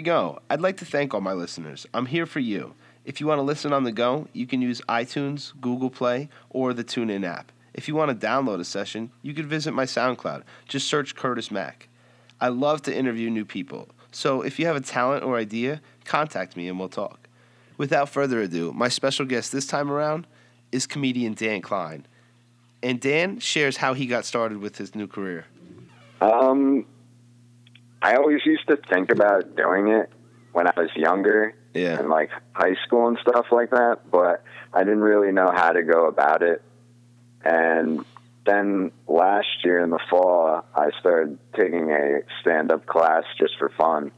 [0.00, 0.38] we go.
[0.48, 1.86] I'd like to thank all my listeners.
[1.92, 2.72] I'm here for you.
[3.04, 6.72] If you want to listen on the go, you can use iTunes, Google Play, or
[6.72, 7.52] the TuneIn app.
[7.74, 10.44] If you want to download a session, you can visit my SoundCloud.
[10.66, 11.90] Just search Curtis Mack.
[12.40, 16.56] I love to interview new people, so if you have a talent or idea, contact
[16.56, 17.28] me and we'll talk.
[17.76, 20.26] Without further ado, my special guest this time around
[20.72, 22.06] is comedian Dan Klein.
[22.82, 25.44] And Dan shares how he got started with his new career.
[26.22, 26.86] Um,
[28.02, 30.10] I always used to think about doing it
[30.52, 32.00] when I was younger, Yeah.
[32.00, 35.82] in like high school and stuff like that, but I didn't really know how to
[35.82, 36.62] go about it.
[37.44, 38.04] And
[38.46, 44.12] then last year in the fall, I started taking a stand-up class just for fun,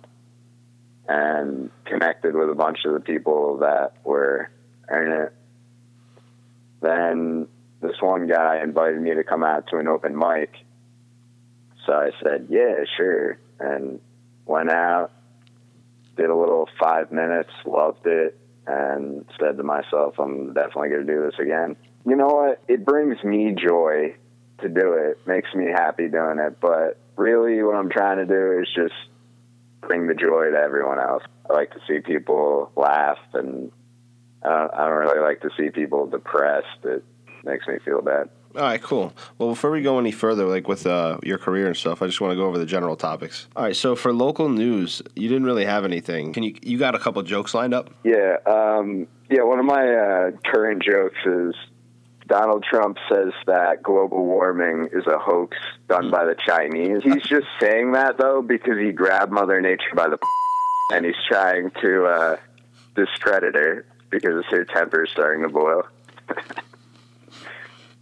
[1.08, 4.48] and connected with a bunch of the people that were
[4.90, 5.32] in it.
[6.80, 7.48] Then
[7.80, 10.54] this one guy invited me to come out to an open mic.
[11.84, 13.38] So I said, yeah, sure.
[13.62, 14.00] And
[14.44, 15.12] went out,
[16.16, 21.12] did a little five minutes, loved it, and said to myself, I'm definitely going to
[21.12, 21.76] do this again.
[22.04, 22.60] You know what?
[22.68, 24.16] It brings me joy
[24.60, 26.60] to do it, makes me happy doing it.
[26.60, 28.94] But really, what I'm trying to do is just
[29.80, 31.22] bring the joy to everyone else.
[31.48, 33.70] I like to see people laugh, and
[34.44, 36.84] uh, I don't really like to see people depressed.
[36.84, 37.04] It
[37.44, 38.28] makes me feel bad.
[38.54, 39.12] All right, cool.
[39.38, 42.20] Well, before we go any further, like with uh, your career and stuff, I just
[42.20, 43.46] want to go over the general topics.
[43.56, 46.32] All right, so for local news, you didn't really have anything.
[46.32, 46.54] Can you?
[46.62, 47.90] You got a couple jokes lined up?
[48.04, 49.42] Yeah, um, yeah.
[49.42, 51.54] One of my uh, current jokes is
[52.26, 55.56] Donald Trump says that global warming is a hoax
[55.88, 57.02] done by the Chinese.
[57.02, 60.18] He's just saying that though because he grabbed Mother Nature by the
[60.92, 62.36] and he's trying to uh,
[62.94, 65.84] discredit her because her temper is starting to boil.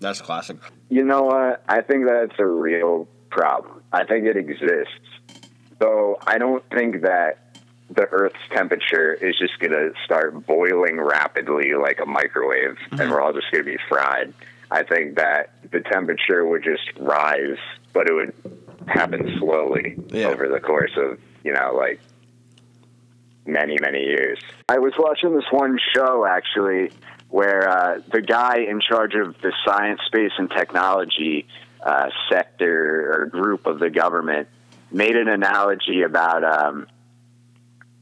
[0.00, 0.56] That's classic.
[0.88, 1.62] You know what?
[1.68, 3.82] I think that's a real problem.
[3.92, 4.94] I think it exists.
[5.78, 7.56] Though I don't think that
[7.90, 13.10] the Earth's temperature is just going to start boiling rapidly like a microwave and mm-hmm.
[13.10, 14.32] we're all just going to be fried.
[14.70, 17.58] I think that the temperature would just rise,
[17.92, 18.32] but it would
[18.86, 20.26] happen slowly Yeah.
[20.26, 22.00] over the course of, you know, like
[23.46, 24.38] many, many years.
[24.68, 26.92] I was watching this one show actually
[27.30, 31.46] where uh, the guy in charge of the science, space, and technology
[31.82, 34.48] uh, sector or group of the government
[34.90, 36.86] made an analogy about um,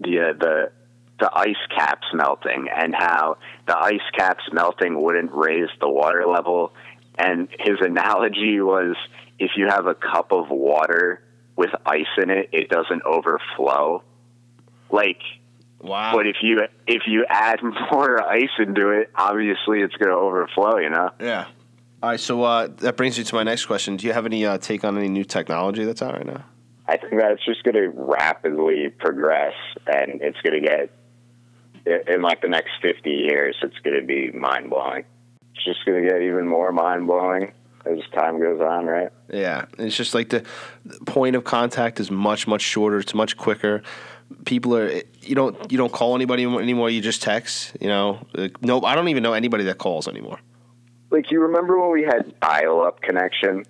[0.01, 0.73] the uh, the
[1.21, 6.73] the ice caps melting and how the ice caps melting wouldn't raise the water level.
[7.19, 8.97] And his analogy was
[9.39, 11.21] if you have a cup of water
[11.57, 14.03] with ice in it, it doesn't overflow.
[14.91, 15.21] Like
[15.81, 16.13] Wow.
[16.13, 17.61] but if you if you add
[17.93, 20.79] more ice into it, obviously it's going to overflow.
[20.79, 21.11] You know.
[21.21, 21.47] yeah.
[22.01, 23.97] All right, so uh, that brings me to my next question.
[23.97, 26.45] Do you have any uh, take on any new technology that's out right now?
[26.87, 29.55] I think that it's just going to rapidly progress,
[29.87, 33.57] and it's going to get in, like the next fifty years.
[33.63, 35.05] It's going to be mind blowing.
[35.55, 37.53] It's just going to get even more mind blowing
[37.85, 39.11] as time goes on, right?
[39.33, 40.45] Yeah, it's just like the
[41.05, 42.99] point of contact is much much shorter.
[42.99, 43.83] It's much quicker.
[44.45, 46.91] People are you don't you don't call anybody anymore.
[46.91, 47.77] You just text.
[47.81, 50.39] You know, like, no, I don't even know anybody that calls anymore.
[51.11, 53.65] Like you remember when we had dial-up connection?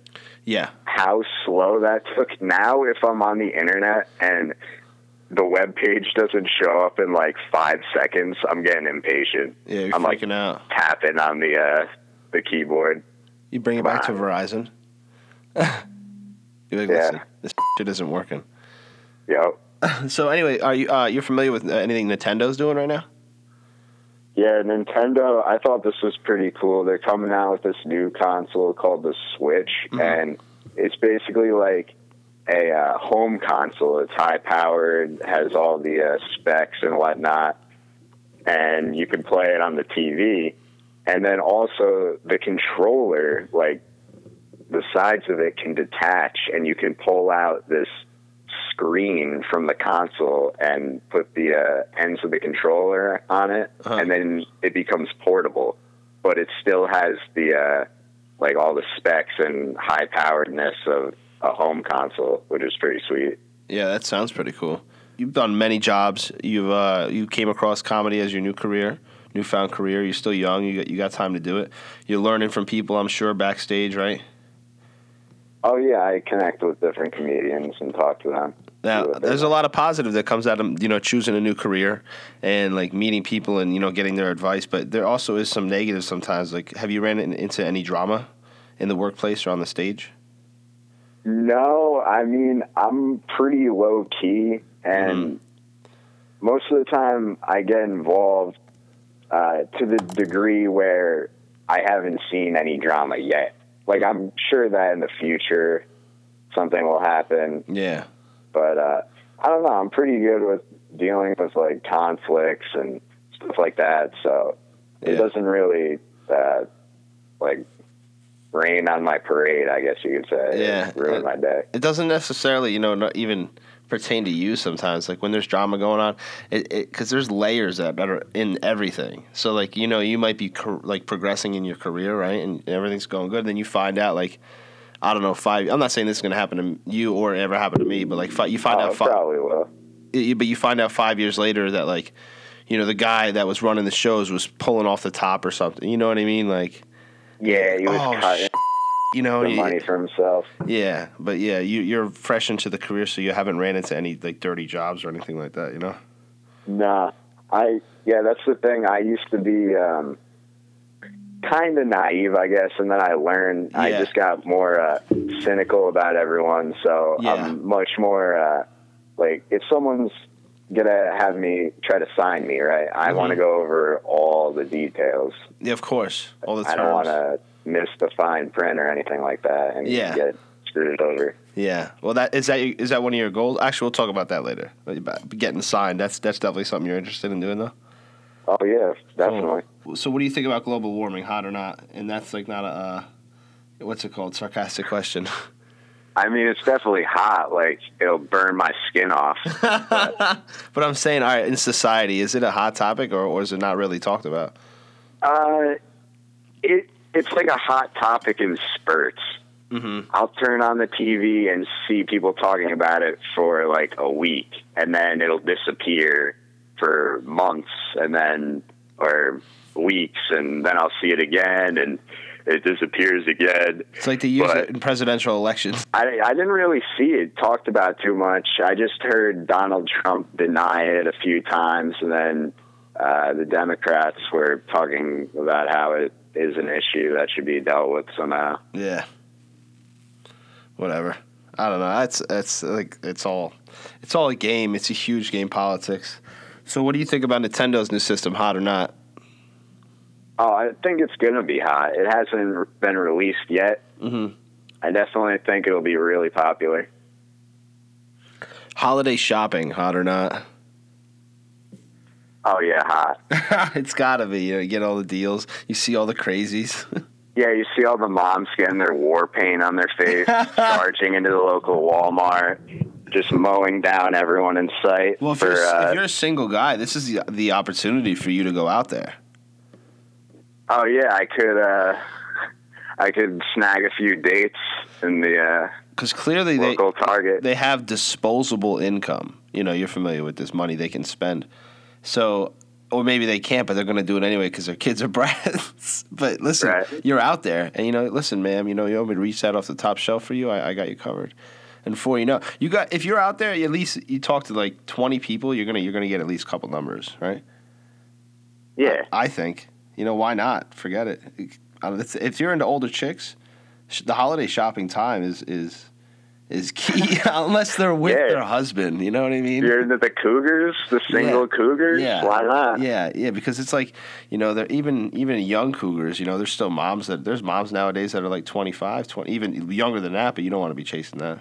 [0.45, 2.41] Yeah, how slow that took.
[2.41, 4.53] Now, if I'm on the internet and
[5.31, 9.55] the web page doesn't show up in like five seconds, I'm getting impatient.
[9.67, 10.61] yeah, you're I'm like freaking out.
[10.69, 11.85] tapping on the uh,
[12.31, 13.03] the keyboard.
[13.51, 14.69] You bring it back to Verizon.
[15.55, 17.23] You're like, Yeah.
[17.41, 18.43] this shit isn't working.
[19.27, 19.57] Yo,
[20.09, 23.05] So anyway, are you uh, you're familiar with uh, anything Nintendo's doing right now?
[24.39, 25.45] yeah, Nintendo.
[25.45, 26.85] I thought this was pretty cool.
[26.85, 30.37] They're coming out with this new console called the Switch, and
[30.77, 31.93] it's basically like
[32.47, 33.99] a uh, home console.
[33.99, 37.61] It's high powered, has all the uh, specs and whatnot,
[38.45, 40.55] and you can play it on the TV.
[41.05, 43.81] And then also the controller, like
[44.69, 47.89] the sides of it can detach, and you can pull out this
[48.79, 53.95] screen from the console and put the uh, ends of the controller on it, Uh-huh.
[53.97, 55.77] and then it becomes portable.
[56.23, 57.85] But it still has the uh,
[58.39, 63.37] like all the specs and high poweredness of a home console, which is pretty sweet.
[63.67, 64.81] Yeah, that sounds pretty cool.
[65.17, 66.31] You've done many jobs.
[66.43, 68.99] You've uh, you came across comedy as your new career,
[69.33, 70.03] newfound career.
[70.03, 70.63] You're still young.
[70.65, 71.71] You got you got time to do it.
[72.07, 74.21] You're learning from people, I'm sure, backstage, right?
[75.63, 78.53] Oh yeah, I connect with different comedians and talk to them.
[78.83, 80.99] Now, See what they there's a lot of positive that comes out of you know
[80.99, 82.01] choosing a new career
[82.41, 84.65] and like meeting people and you know getting their advice.
[84.65, 86.53] But there also is some negative sometimes.
[86.53, 88.27] Like, have you ran in- into any drama
[88.79, 90.11] in the workplace or on the stage?
[91.25, 95.39] No, I mean I'm pretty low key, and
[96.41, 98.57] most of the time I get involved
[99.29, 101.29] uh, to the degree where
[101.67, 103.55] I haven't seen any drama yet.
[103.85, 105.85] Like I'm sure that in the future
[106.55, 108.05] something will happen, Yeah.
[108.59, 109.01] But uh,
[109.39, 109.69] I don't know.
[109.69, 110.61] I'm pretty good with
[110.97, 112.99] dealing with like conflicts and
[113.35, 114.57] stuff like that, so
[115.01, 115.17] it Yeah.
[115.19, 116.65] doesn't really uh,
[117.39, 117.65] like
[118.51, 119.67] rain on my parade.
[119.69, 120.61] I guess you could say.
[120.65, 120.91] Yeah.
[120.95, 121.63] ruin my day.
[121.73, 123.49] It doesn't necessarily, you know, not even
[123.87, 125.07] pertain to you sometimes.
[125.09, 126.15] Like when there's drama going on,
[126.51, 129.23] it because there's layers that are in everything.
[129.33, 132.67] So like you know, you might be cor- like progressing in your career, right, and
[132.67, 133.45] everything's going good.
[133.45, 134.39] Then you find out like.
[135.01, 135.33] I don't know.
[135.33, 135.69] Five.
[135.69, 138.03] I'm not saying this is going to happen to you or ever happen to me,
[138.03, 139.09] but like you find Oh, out five.
[139.09, 139.69] probably will.
[140.13, 142.11] it- but you find out five years later that like
[142.67, 145.51] you know the guy that was running the shows was pulling off the top or
[145.51, 146.83] something you know what i mean like
[147.41, 148.49] Yeah, he was Oh, cutting
[149.15, 150.45] you know the you- money for himself.
[150.67, 154.17] yeah but yeah you, you're fresh into the career so you haven't ran into any
[154.21, 155.95] like dirty jobs or anything like that you know
[156.67, 157.11] Nah,
[157.51, 158.85] I yeah, that's the thing.
[158.85, 160.17] I used to be um,
[161.41, 163.71] kind of naive, I guess, and then I learned.
[163.75, 164.99] I just got more uh,
[165.41, 167.33] cynical about everyone, so Yeah.
[167.33, 168.63] I'm much more uh,
[169.17, 170.11] like if someone's
[170.73, 172.87] gonna have me try to sign me, right?
[172.93, 173.15] I Mhm.
[173.15, 175.33] want to go over all the details.
[175.59, 176.73] yeah of course all the time.
[176.73, 180.15] I don't want to miss the fine print or anything like that and Yeah.
[180.15, 180.35] get
[180.67, 181.35] screwed over.
[181.55, 184.29] yeah well that is that is that one of your goals actually we'll talk about
[184.29, 184.71] that later
[185.37, 187.71] getting signed that's that's definitely something you're interested in doing though
[188.51, 189.61] Oh yeah, definitely.
[189.95, 192.65] so what do you think about global warming hot or not and that's like not
[192.65, 193.03] a uh,
[193.79, 195.27] what's it called sarcastic question
[196.15, 197.53] I mean, it's definitely hot.
[197.53, 199.37] Like it'll burn my skin off.
[199.61, 203.53] but I'm saying, all right, in society, is it a hot topic or, or is
[203.53, 204.57] it not really talked about?
[205.21, 205.75] Uh,
[206.61, 209.21] it it's like a hot topic in spurts.
[209.71, 210.09] Mm-hmm.
[210.11, 214.51] I'll turn on the TV and see people talking about it for like a week,
[214.75, 216.35] and then it'll disappear
[216.79, 218.63] for months, and then
[218.97, 219.41] or
[219.75, 221.99] weeks, and then I'll see it again, and
[222.45, 223.83] it disappears again.
[223.93, 225.85] It's like they use But- it in presidential elections.
[225.93, 228.47] I, I didn't really see it talked about too much.
[228.63, 232.53] I just heard Donald Trump deny it a few times, and then
[232.99, 237.89] uh, the Democrats were talking about how it is an issue that should be dealt
[237.91, 238.57] with somehow.
[238.73, 239.05] Yeah.
[240.75, 241.15] Whatever.
[241.57, 241.89] I don't know.
[241.89, 243.53] That's that's like it's all
[244.01, 244.75] it's all a game.
[244.75, 246.21] It's a huge game politics.
[246.69, 248.93] So what do you think about Nintendo's new system, hot or not?
[250.37, 251.95] Oh, I think it's going to be hot.
[251.95, 253.81] It hasn't been released yet.
[253.99, 254.35] Mm-hmm.
[254.79, 256.87] I definitely think it'll be really popular.
[258.75, 260.43] Holiday shopping, hot or not?
[262.45, 263.19] Oh yeah, hot.
[263.75, 264.43] it's gotta be.
[264.45, 265.47] You know, you get all the deals.
[265.67, 266.85] You see all the crazies.
[267.35, 270.25] Yeah, you see all the moms getting their war paint on their face,
[270.57, 272.59] charging into the local Walmart,
[273.11, 275.21] just mowing down everyone in sight.
[275.21, 278.15] well, if, for, you're, uh, if you're a single guy, this is the, the opportunity
[278.15, 279.15] for you to go out there.
[280.69, 281.57] Oh yeah, I could.
[281.57, 281.95] uh
[283.01, 284.57] I could snag a few dates
[285.01, 287.41] in the uh, Because clearly they local Target.
[287.43, 289.37] they have disposable income.
[289.53, 291.47] You know, you're familiar with this money they can spend.
[292.03, 292.51] So,
[292.91, 295.07] or maybe they can't, but they're going to do it anyway because their kids are
[295.19, 296.03] brats.
[296.11, 296.87] but listen, Right.
[297.05, 299.39] you're out there, and you know, listen, ma'am, you know, you want me to reach
[299.41, 300.49] that off the top shelf for you?
[300.49, 301.33] I, I got you covered.
[301.85, 304.53] And before you know, you got if you're out there, at least you talk to
[304.53, 307.43] like 20 people, you're gonna you're gonna get at least a couple numbers, right?
[308.75, 309.67] yeah, I think.
[309.95, 310.73] You know, why not?
[310.73, 311.21] Forget it.
[311.83, 313.35] Uh, it's- If you're into older chicks,
[313.87, 315.85] sh- the holiday shopping time is is
[316.49, 318.29] is key, unless they're with Yeah.
[318.29, 319.01] their husband.
[319.03, 319.63] You know what I mean?
[319.63, 321.47] you're into the Cougars, the single Yeah.
[321.57, 322.01] Cougars.
[322.01, 322.23] Yeah.
[322.25, 322.79] Why not?
[322.79, 323.93] Yeah, yeah, because it's like
[324.29, 326.19] you know, they're even even young cougars.
[326.19, 329.69] You know, there's still moms that there's moms nowadays that are like 25, 20, even
[329.71, 331.39] younger than that, but you don't want to be chasing that.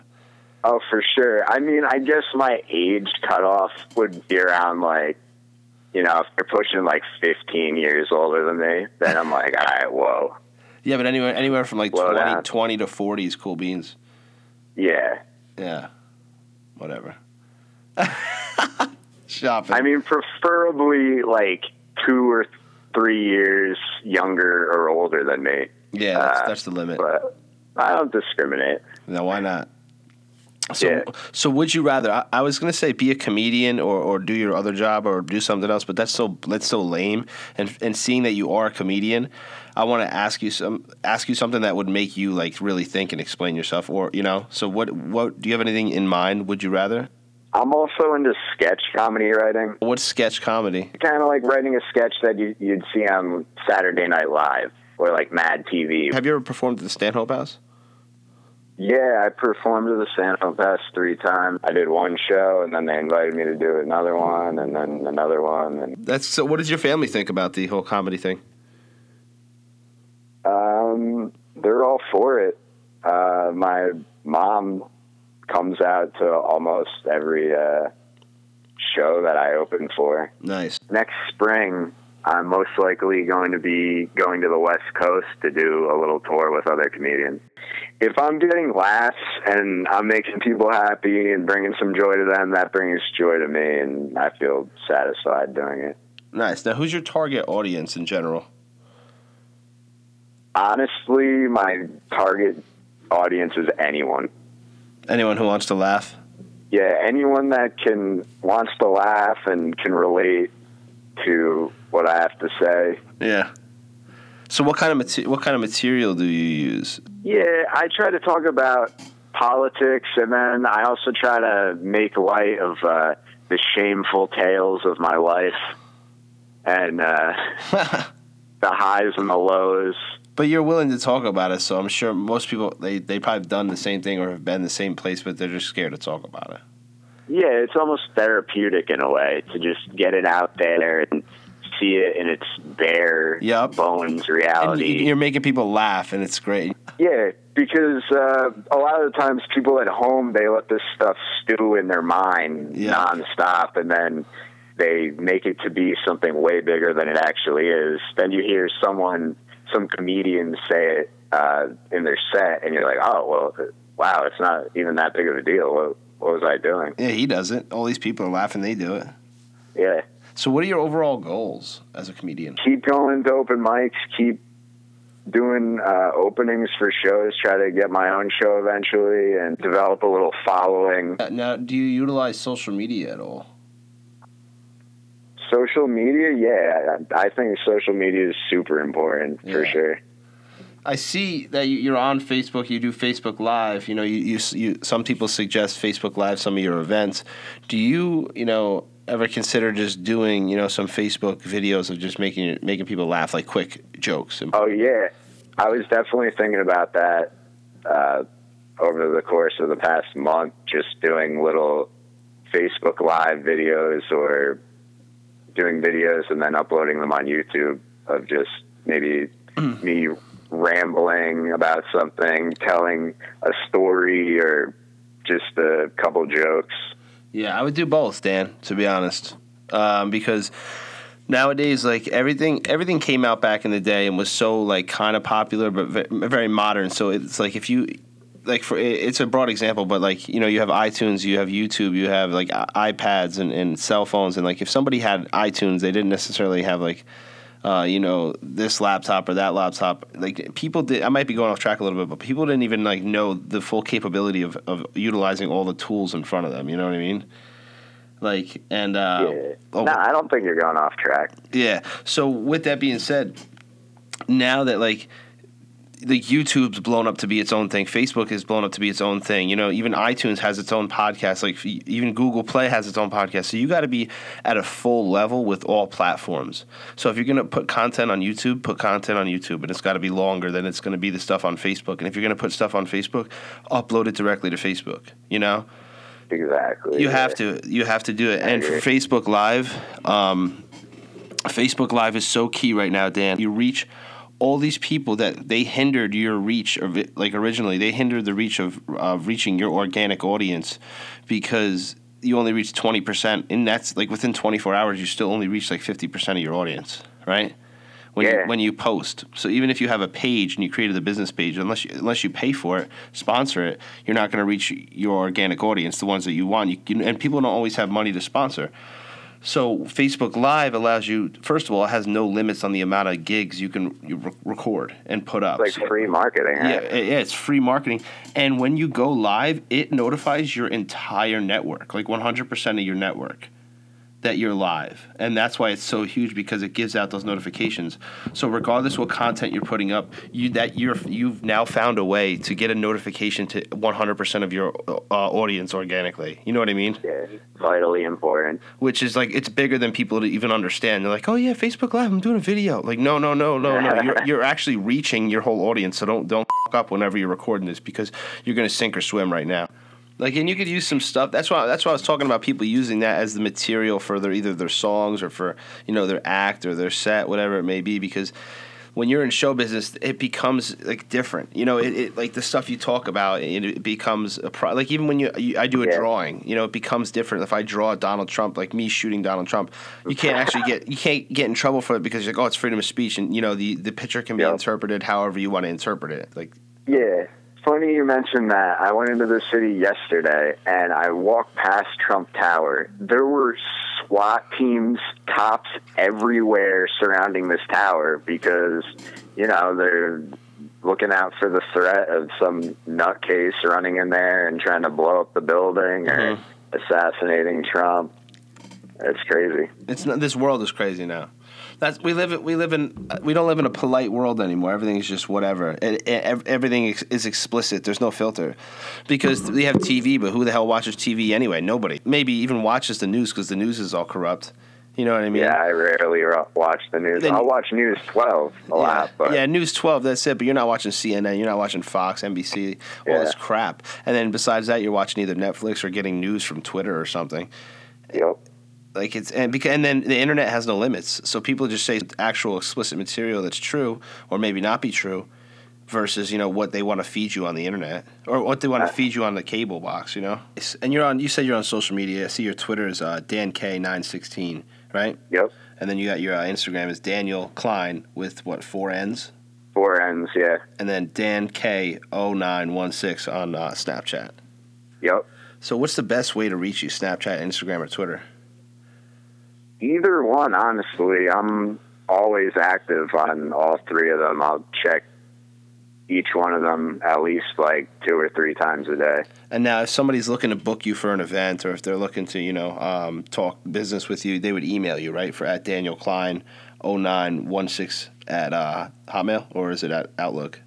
[0.64, 1.44] Oh, for sure.
[1.50, 5.16] I mean, I guess my age cutoff would be around like,
[5.94, 9.64] you know, if they're pushing like 15 years older than me, then I'm like, all
[9.64, 10.36] right, whoa,
[10.82, 13.96] Yeah, but anywhere anywhere from like Slow 20, 20 to forty is cool beans.
[14.76, 15.20] yeah.
[15.56, 15.88] Yeah,
[16.76, 17.16] whatever.
[19.26, 19.74] Shopping.
[19.74, 21.64] I mean, preferably like
[22.06, 22.46] two or
[22.94, 26.98] three years younger or older than me, yeah, that's, uh, that's the limit.
[26.98, 27.36] but
[27.76, 28.80] I don't discriminate.
[29.06, 29.68] No, why not?
[30.74, 31.02] So, Yeah.
[31.32, 32.10] so would you rather?
[32.10, 35.20] I, I was gonna say be a comedian or, or do your other job or
[35.22, 37.26] do something else, but that's so that's so lame.
[37.56, 39.30] And and seeing that you are a comedian,
[39.76, 42.84] I want to ask you some ask you something that would make you like really
[42.84, 44.46] think and explain yourself, or you know.
[44.50, 46.48] So what what do you have anything in mind?
[46.48, 47.08] Would you rather?
[47.54, 49.76] I'm also into sketch comedy writing.
[49.80, 50.90] What's sketch comedy?
[51.02, 55.12] Kind of like writing a sketch that you, you'd see on Saturday Night Live or
[55.12, 56.12] like Mad TV.
[56.12, 57.58] Have you ever performed at the Stanhope House?
[58.80, 61.58] Yeah, I performed at the Santa Fest three times.
[61.64, 65.04] I did one show, and then they invited me to do another one, and then
[65.04, 65.80] another one.
[65.80, 66.44] And That's so.
[66.44, 68.40] What does your family think about the whole comedy thing?
[70.44, 72.58] um, they're all for it.
[73.04, 73.90] Uh, my
[74.24, 74.84] mom
[75.46, 77.88] comes out to almost every uh,
[78.94, 80.32] show that I open for.
[80.40, 80.78] Nice.
[80.90, 81.92] Next spring,
[82.24, 86.20] I'm most likely going to be going to the West Coast to do a little
[86.20, 87.40] tour with other comedians.
[88.00, 92.52] If I'm getting laughs and I'm making people happy and bringing some joy to them,
[92.52, 95.96] that brings joy to me, and I feel satisfied doing it.
[96.32, 96.64] Nice.
[96.64, 98.46] Now, who's your target audience in general?
[100.54, 102.62] Honestly, my target
[103.10, 104.28] audience is anyone.
[105.08, 106.14] Anyone who wants to laugh.
[106.70, 110.50] Yeah, anyone that can wants to laugh and can relate
[111.24, 113.00] to what I have to say.
[113.20, 113.50] Yeah.
[114.48, 117.00] So, what kind of mate- what kind of material do you use?
[117.22, 118.92] Yeah, I try to talk about
[119.32, 123.14] politics, and then I also try to make light of uh,
[123.48, 125.52] the shameful tales of my life
[126.64, 127.32] and uh,
[127.70, 129.94] the highs and the lows.
[130.34, 133.48] But you're willing to talk about it, so I'm sure most people they they probably
[133.48, 135.92] done the same thing or have been in the same place, but they're just scared
[135.92, 136.60] to talk about it.
[137.28, 141.22] Yeah, it's almost therapeutic in a way to just get it out there and
[141.80, 142.44] see it in its
[142.76, 143.76] bare Yep.
[143.76, 145.04] bones And reality.
[145.04, 146.76] you're making people laugh, and it's great.
[146.98, 151.16] Yeah, because uh, a lot of the times people at home they let this stuff
[151.42, 152.94] stew in their mind Yeah.
[152.94, 154.24] nonstop, and then
[154.76, 158.00] they make it to be something way bigger than it actually is.
[158.16, 159.34] Then you hear someone,
[159.72, 164.38] some comedian, say it uh, in their set, and you're like, oh well, wow, it's
[164.40, 165.74] not even that big of a deal.
[165.74, 166.94] What, what was I doing?
[166.98, 167.72] Yeah, he does it.
[167.72, 168.62] All these people are laughing.
[168.62, 169.06] They do it.
[169.76, 170.00] Yeah,
[170.38, 172.54] So, what are your overall goals as a comedian?
[172.64, 174.40] keep going to open mics, keep
[175.28, 180.06] doing uh, openings for shows, try to get my own show eventually, and develop a
[180.06, 181.16] little following.
[181.18, 183.46] Uh, Now, do you utilize social media at all?
[185.52, 189.98] Social media, yeah, I think social media is super important for sure.
[190.86, 192.70] I see that you- you're on Facebook.
[192.70, 193.88] You do Facebook Live.
[193.88, 197.24] You know, you, you, you some people suggest Facebook Live some of your events.
[197.66, 202.18] Do you, you know, ever consider just doing, you know, some Facebook videos of just
[202.18, 204.42] making making people laugh, like quick jokes?
[204.42, 205.08] And, Oh yeah,
[205.56, 207.32] I was definitely thinking about that
[207.84, 208.24] uh,
[208.78, 211.90] over the course of the past month, just doing little
[212.52, 214.60] Facebook Live videos or
[215.54, 218.50] doing videos and then uploading them on YouTube of just
[218.86, 219.28] maybe
[219.82, 220.08] me
[220.50, 224.74] rambling about something, telling a story, or
[225.26, 226.74] just a couple jokes.
[227.32, 228.54] Yeah, I would do both, Dan.
[228.62, 229.36] To be honest,
[229.72, 230.50] um, because
[231.28, 235.16] nowadays, like everything, everything came out back in the day and was so like kind
[235.16, 236.90] of popular, but very modern.
[236.90, 237.86] So it's like if you
[238.44, 241.48] like for it's a broad example, but like you know you have iTunes, you have
[241.48, 245.80] YouTube, you have like iPads and, and cell phones, and like if somebody had iTunes,
[245.80, 247.04] they didn't necessarily have like.
[247.64, 251.50] Uh, you know this laptop or that laptop like people did i might be going
[251.50, 254.56] off track a little bit but people didn't even like know the full capability of,
[254.68, 257.24] of utilizing all the tools in front of them you know what i mean
[258.20, 259.54] like and uh yeah.
[259.72, 261.32] oh, No, I don't think you're going off track.
[261.52, 261.80] yeah.
[262.04, 263.36] So with that being said,
[264.28, 265.08] now that like
[266.06, 268.88] like YouTube's blown up to be its own thing, Facebook is blown up to be
[268.88, 269.48] its own thing.
[269.48, 271.42] You know, even iTunes has its own podcast.
[271.42, 273.46] Like even Google Play has its own podcast.
[273.46, 274.08] So you got to be
[274.44, 276.64] at a full level with all platforms.
[276.96, 279.94] So if you're gonna put content on YouTube, put content on YouTube, and it's got
[279.94, 281.98] to be longer than it's gonna be the stuff on Facebook.
[281.98, 283.30] And if you're gonna put stuff on Facebook,
[283.70, 285.08] upload it directly to Facebook.
[285.30, 285.66] You know
[286.30, 287.00] Exactly.
[287.00, 289.74] you have to you have to do it and for facebook live
[290.04, 290.62] um,
[291.44, 293.88] facebook live is so key right now dan you reach
[294.38, 298.34] all these people that they hindered your reach of it, like originally they hindered the
[298.34, 300.78] reach of of reaching your organic audience
[301.26, 305.70] because you only reach 20% and that's like within 24 hours you still only reach
[305.70, 307.54] like 50% of your audience right?
[308.14, 309.26] When you, when you post.
[309.36, 311.92] So even if you have a page and you created a business page unless you,
[311.94, 315.98] unless you pay for it sponsor it you're not going to reach your organic audience
[315.98, 316.70] the ones that you want.
[316.70, 318.72] You and people don't always have money to sponsor
[319.42, 321.30] so Facebook Live allows you.
[321.42, 324.16] First of all, it has no limits on the amount of gigs you can you
[324.16, 325.58] re- record and put up.
[325.60, 326.56] like So- free marketing.
[326.56, 326.82] yeah, Right?
[326.92, 328.02] it- yeah, it's free marketing.
[328.34, 333.48] And when you go live, it notifies your entire network, like 100% of your network.
[334.22, 335.06] That you're live.
[335.16, 337.98] And that's why it's so huge because it gives out those notifications.
[338.32, 342.36] So regardless what content you're putting up you that you're you've now found a way
[342.38, 346.40] to get a notification to 100% of your uh, audience organically.
[346.44, 346.98] You know what i mean?
[347.04, 348.60] Yeah, vitally important.
[348.80, 351.04] which is like it's bigger than people to even understand.
[351.04, 352.82] They're like oh yeah facebook live i'm doing a video.
[352.82, 354.02] Like no no no no no.
[354.02, 355.98] You're, you're actually reaching your whole audience.
[355.98, 358.12] So don't don't f- up whenever you're recording this because
[358.44, 359.68] you're going to sink or swim right now
[360.18, 361.30] like, and you could use some stuff.
[361.30, 361.66] That's why.
[361.66, 364.54] That's why I was talking about people using that as the material for their either
[364.54, 365.56] their songs or for
[365.86, 367.98] you know their act or their set, whatever it may be.
[367.98, 368.32] Because
[368.94, 371.54] when you're in show business, it becomes like different.
[371.54, 374.72] You know, it, it like the stuff you talk about, it, it becomes a pro.
[374.74, 375.98] Like even when you, you I do a Yeah.
[375.98, 377.44] drawing, you know, it becomes different.
[377.44, 379.72] If I draw Donald Trump, like me shooting Donald Trump,
[380.08, 382.46] you can't actually get you can't get in trouble for it because you're like, oh,
[382.46, 385.50] it's freedom of speech, and you know the the picture can be interpreted however you
[385.50, 386.30] want to interpret it.
[386.34, 386.54] Like,
[386.88, 387.26] Yeah.
[387.64, 388.80] Funny you mentioned that.
[388.80, 392.88] I went into the city yesterday and I walked past Trump Tower.
[392.98, 393.56] There were
[394.06, 398.84] SWAT teams, cops everywhere surrounding this tower because,
[399.36, 400.22] you know, they're
[400.82, 405.20] looking out for the threat of some nutcase running in there and trying to blow
[405.20, 406.38] up the building or Mhm.
[406.72, 408.12] assassinating Trump.
[409.00, 409.68] It's crazy.
[409.88, 411.28] It's not, this world is crazy now.
[411.78, 414.72] That's we live we live in uh, we don't live in a polite world anymore.
[414.72, 415.78] Everything is just whatever.
[415.80, 417.84] It, it, everything is, explicit.
[417.84, 418.56] There's no filter
[419.06, 421.60] because we have TV, but who the hell watches TV anyway?
[421.60, 422.00] Nobody.
[422.04, 424.52] Maybe even watches the news because the news is all corrupt.
[424.96, 425.44] You know what I mean?
[425.44, 426.24] Yeah, I rarely
[426.56, 427.22] watch the news.
[427.22, 430.36] Then- I'll watch News 12 a lot, but yeah, News 12, that's it.
[430.36, 433.20] But you're not watching CNN, you're not watching Fox, NBC, all Yeah.
[433.20, 433.84] this crap.
[434.04, 437.48] And then besides that, you're watching either Netflix or getting news from Twitter or something.
[438.12, 438.38] yep.
[438.94, 441.20] Like it's and because and then the internet has no limits.
[441.28, 445.28] So people just say actual explicit material that's true or maybe not be true
[445.88, 448.68] versus you know what they want to feed you on the internet or what they
[448.68, 450.40] want to feed you on the cable box you know?
[450.82, 452.24] And you're on you said you're on social media.
[452.24, 454.62] I see your twitter is uh, dan k916
[454.94, 455.18] right?
[455.30, 455.52] Yep.
[455.78, 459.32] and then you got your uh, instagram is daniel klein with what four n's?
[459.74, 460.56] Four ends, yeah.
[460.78, 464.30] and then dan k0916 on uh, snapchat.
[465.00, 465.26] Yep.
[465.60, 468.22] so what's the best way to reach you snapchat instagram or twitter
[469.80, 471.28] Either one, honestly.
[471.30, 474.42] I'm always active on all three of them.
[474.42, 475.04] I'll check
[476.08, 479.22] each one of them at least like two or three times a day.
[479.50, 482.24] And now, if somebody's looking to book you for an event, or if they're looking
[482.26, 485.34] to, you know, um, talk business with you, they would email you, right?
[485.34, 486.42] For at Daniel Klein
[486.82, 490.60] 0916 at uh, Hotmail, or is it at Outlook?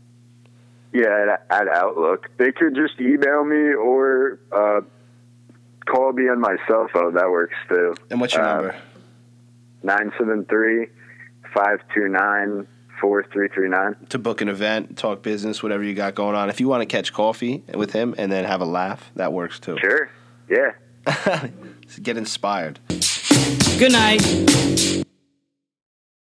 [0.94, 2.30] Yeah, at, at Outlook.
[2.38, 4.82] They could just email me or uh,
[5.86, 7.16] call me on my cell phone.
[7.16, 7.96] That works too.
[8.10, 8.76] And what's your Uh, number?
[9.84, 10.88] 973
[11.54, 12.68] 529
[13.02, 14.08] 4339.
[14.10, 16.50] To book an event, talk business, whatever you got going on.
[16.50, 19.60] If you want to catch coffee with him and then have a laugh, that works
[19.60, 19.78] too.
[19.80, 20.10] Sure.
[20.50, 20.74] Yeah.
[22.02, 22.80] Get inspired.
[23.80, 25.04] Good night.